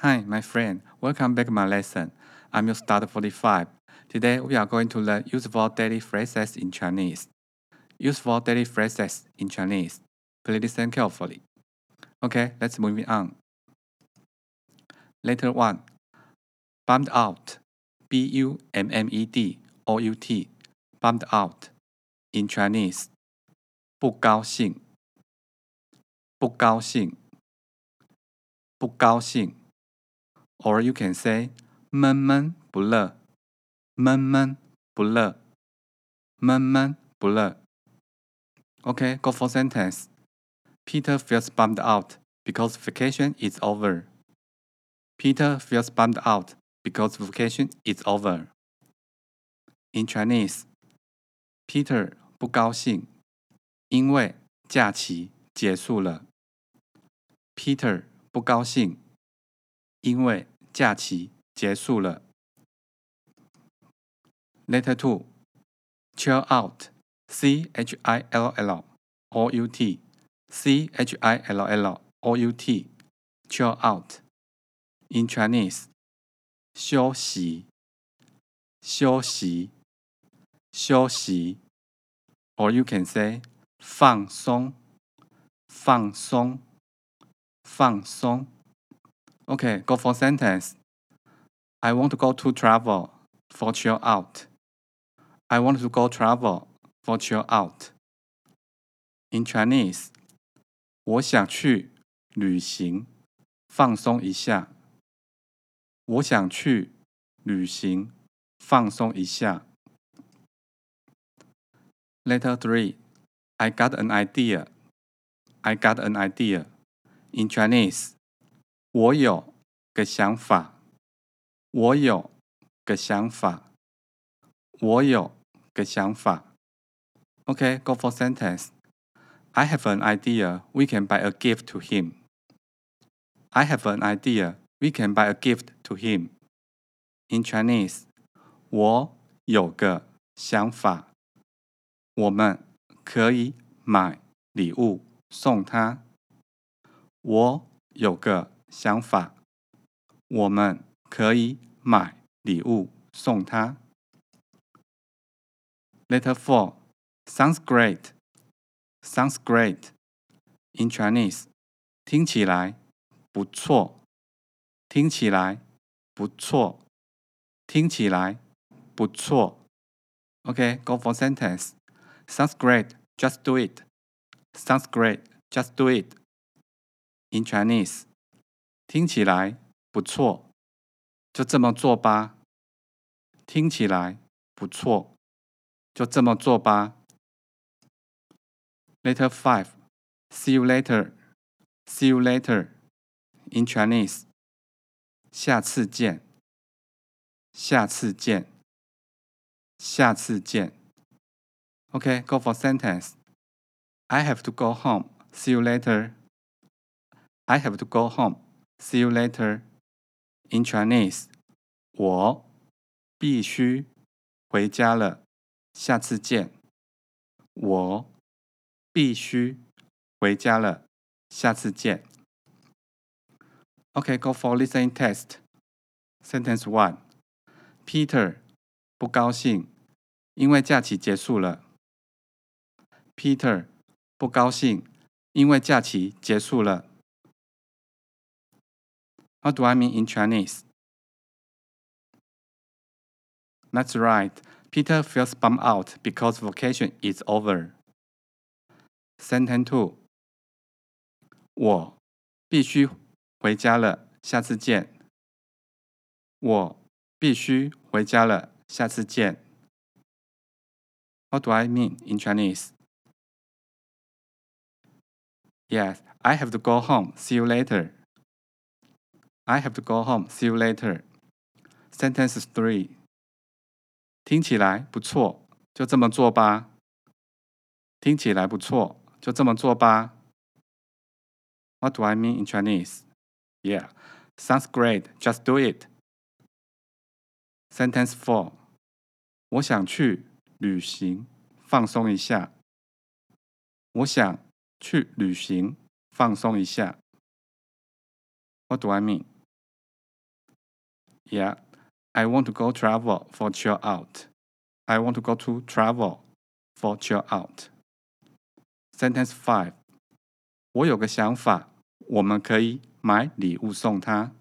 [0.00, 0.82] Hi, my friend.
[1.00, 2.12] Welcome back to my lesson.
[2.52, 3.68] I'm your starter 45.
[4.08, 7.28] Today we are going to learn useful daily phrases in Chinese.
[7.98, 10.00] Useful daily phrases in Chinese.
[10.44, 11.40] Please listen carefully.
[12.22, 13.34] Okay, let's move on.
[15.24, 15.82] Letter 1.
[16.86, 17.58] Bummed out.
[18.08, 20.48] B U M M E D O U T.
[21.00, 21.70] Bummed out.
[22.32, 23.08] In Chinese.
[23.98, 24.80] 不高兴。
[26.38, 27.16] 不高兴。
[28.78, 29.54] 不高兴。
[30.60, 31.50] Or you can say
[31.90, 33.16] 闷闷不乐。
[33.94, 34.56] 闷闷
[34.94, 35.38] 不乐。
[36.36, 37.60] 闷闷不乐。
[38.82, 40.06] Okay, go for sentence.
[40.84, 44.04] Peter feels bummed out because vacation is over.
[45.18, 46.54] Peter feels bummed out
[46.84, 48.48] because vacation is over.
[49.92, 50.64] In Chinese,
[51.66, 53.06] Peter 不高兴，
[53.88, 54.34] 因为
[54.68, 56.24] 假期结束了。
[57.56, 58.98] Peter 不高兴，
[60.00, 62.22] 因为假期结束了。
[64.66, 65.26] Letter two,
[66.16, 66.90] chill out,
[67.28, 68.84] C H I L L
[69.30, 70.00] O U T,
[70.48, 72.88] C H I L L O U T,
[73.48, 74.20] chill out.
[75.08, 75.84] In Chinese,
[76.74, 77.66] 休息，
[78.82, 79.70] 休息，
[80.72, 81.58] 休息。
[82.56, 83.42] Or you can say
[83.78, 84.74] 放松，
[85.68, 86.58] 放松，
[87.62, 88.48] 放松。
[89.50, 90.74] Okay, go for sentence.
[91.82, 93.10] I want to go to travel
[93.50, 94.46] for chill out.
[95.48, 96.66] I want to go travel
[97.04, 97.90] for chill out.
[99.30, 100.08] In Chinese,
[101.04, 101.90] 我想去
[102.34, 103.06] 旅行，
[103.68, 104.68] 放松一下。
[106.06, 106.90] 我想去
[107.44, 108.12] 旅行，
[108.58, 109.64] 放松一下。
[112.24, 112.96] Letter three,
[113.58, 114.66] I got an idea.
[115.60, 116.66] I got an idea.
[117.32, 118.14] In Chinese,
[118.93, 119.53] 我有
[119.93, 120.75] 个想法。
[121.71, 122.29] 我有
[122.83, 123.71] 个想法。
[124.81, 125.31] 我有
[125.73, 126.43] 个想法。
[127.45, 128.71] OK，go for sentence.
[129.53, 130.63] I have an idea.
[130.73, 132.13] We can buy a gift to him.
[133.51, 134.55] I have an idea.
[134.81, 136.29] We can buy a gift to him.
[137.29, 138.03] In Chinese,
[138.69, 140.05] 我有个
[140.35, 141.07] 想法。
[142.15, 142.59] 我们
[143.05, 143.53] 可以
[143.85, 144.19] 买
[144.51, 146.03] 礼物送他。
[147.21, 149.35] 我有个想法，
[150.29, 153.75] 我们可以买礼物送他。
[156.07, 156.75] Letter four
[157.25, 158.11] sounds great.
[159.03, 159.89] Sounds great.
[160.73, 161.45] In Chinese,
[162.05, 162.75] 听起来
[163.31, 163.99] 不错，
[164.87, 165.59] 听起来
[166.13, 166.79] 不错，
[167.67, 168.37] 听起来
[168.95, 169.59] 不错。
[170.43, 171.73] OK, go for sentence.
[172.27, 172.95] Sounds great.
[173.17, 173.83] Just do it.
[174.53, 175.21] Sounds great.
[175.49, 176.15] Just do it.
[177.31, 178.05] In Chinese,
[178.91, 179.57] 听起来
[179.89, 180.51] 不错，
[181.31, 182.35] 就这么做吧。
[183.45, 184.17] 听起来
[184.53, 185.15] 不错，
[185.93, 186.97] 就这么做吧。
[189.03, 189.67] Later five.
[190.31, 191.13] See you later.
[191.85, 192.67] See you later.
[193.51, 194.23] In Chinese,
[195.31, 196.21] 下次见。
[197.53, 198.45] 下次见。
[199.77, 200.73] 下次见。
[201.91, 203.13] OK, go for sentence.
[204.07, 205.05] I have to go home.
[205.31, 206.11] See you later.
[207.45, 208.50] I have to go home.
[208.81, 209.61] See you later.
[210.49, 211.27] In Chinese,
[211.93, 212.45] 我
[213.19, 213.85] 必须
[214.49, 215.21] 回家了。
[215.73, 216.51] 下次见。
[217.53, 218.11] 我
[218.91, 219.57] 必须
[220.19, 220.83] 回家了。
[221.29, 222.03] 下次见。
[223.93, 225.37] OK, go for listening test.
[226.25, 226.97] Sentence one.
[227.85, 228.37] Peter
[228.97, 229.67] 不高兴，
[230.33, 231.63] 因为假期结束了。
[233.15, 233.67] Peter
[234.17, 234.83] 不高兴，
[235.33, 236.90] 因为假期结束了。
[239.42, 240.64] What do I mean in Chinese?
[243.72, 244.32] That's right.
[244.70, 247.72] Peter feels bummed out because vacation is over.
[249.18, 249.96] Sentence two.
[251.54, 251.96] 我
[252.48, 252.88] 必须
[253.40, 254.92] 回家了，下次见。
[256.40, 256.76] 我
[257.18, 259.42] 必须回家了，下次见。
[261.30, 262.72] What do I mean in Chinese?
[265.68, 267.14] Yes, I have to go home.
[267.16, 267.90] See you later.
[269.50, 270.28] I have to go home.
[270.28, 271.02] See you later.
[271.92, 272.90] Sentence three.
[274.24, 276.68] 听起来不错，就这么做吧。
[278.00, 280.14] 听起来不错，就这么做吧。
[281.80, 283.02] What do I mean in Chinese?
[283.62, 283.90] Yeah,
[284.36, 285.04] sounds great.
[285.20, 285.86] Just do it.
[287.70, 288.52] Sentence four.
[289.50, 290.26] 我想去
[290.58, 291.26] 旅行，
[291.62, 292.52] 放松一下。
[293.92, 294.38] 我想
[294.80, 295.76] 去旅行，
[296.10, 296.98] 放松一下。
[298.68, 299.24] What do I mean?
[301.30, 301.56] Yeah,
[302.12, 304.26] I want to go travel for chill out.
[304.86, 306.20] I want to go to travel
[306.76, 307.68] for chill out.
[308.96, 309.72] Sentence five.
[310.72, 311.68] 我有个想法，
[312.06, 314.32] 我们可以买礼物送他。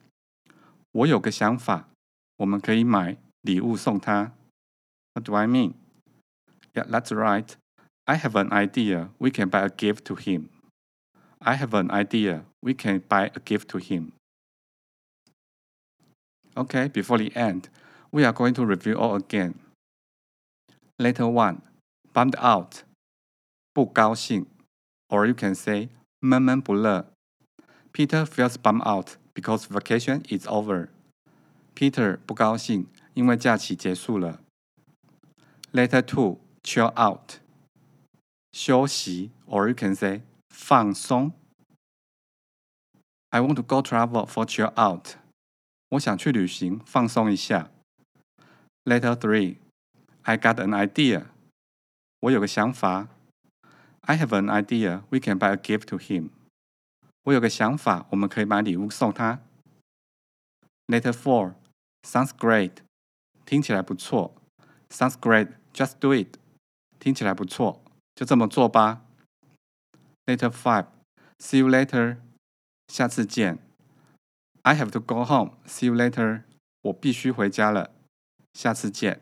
[0.92, 1.90] 我有个想法，
[2.38, 4.34] 我们可以买礼物送他。
[5.14, 5.74] What do I mean?
[6.74, 7.48] Yeah, that's right.
[8.06, 9.10] I have an idea.
[9.18, 10.50] We can buy a gift to him.
[11.40, 12.44] I have an idea.
[12.62, 14.12] We can buy a gift to him.
[16.56, 17.70] Okay, before the end,
[18.12, 19.56] we are going to review all again.
[20.98, 21.62] Letter 1.
[22.14, 22.84] Bummed out.
[23.74, 24.46] 不高兴
[25.10, 25.90] or you can say
[26.20, 27.12] 闷闷不乐.
[27.92, 30.88] Peter feels bummed out because vacation is over.
[31.76, 34.40] Peter 不高兴，因为假期结束了。
[35.74, 37.40] Letter two, chill out.
[38.54, 41.34] 休息，or you can say 放松。
[43.32, 45.18] I want to go travel for chill out.
[45.91, 47.71] 我想去旅行，放松一下。
[48.85, 49.57] Letter three,
[50.23, 51.27] I got an idea.
[52.21, 53.09] 我有个想法。
[54.03, 55.03] I have an idea.
[55.11, 56.31] We can buy a gift to him.
[57.25, 59.41] 我有个想法，我们可以买礼物送他。
[60.87, 61.55] Letter four,
[62.03, 62.79] sounds great.
[63.45, 64.35] 听起来不错。
[64.89, 65.49] Sounds great.
[65.73, 66.39] Just do it.
[66.99, 67.81] 听起来不错，
[68.15, 69.03] 就这么做吧。
[70.27, 70.87] Letter five,
[71.39, 72.19] see you later.
[72.89, 73.59] 下次见。
[74.64, 75.52] I have to go home.
[75.66, 76.44] See you later.
[76.82, 77.92] 我必须回家了。
[78.54, 79.22] 下次见。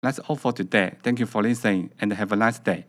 [0.00, 0.96] That's all for today.
[1.02, 2.84] Thank you for listening and have a nice day.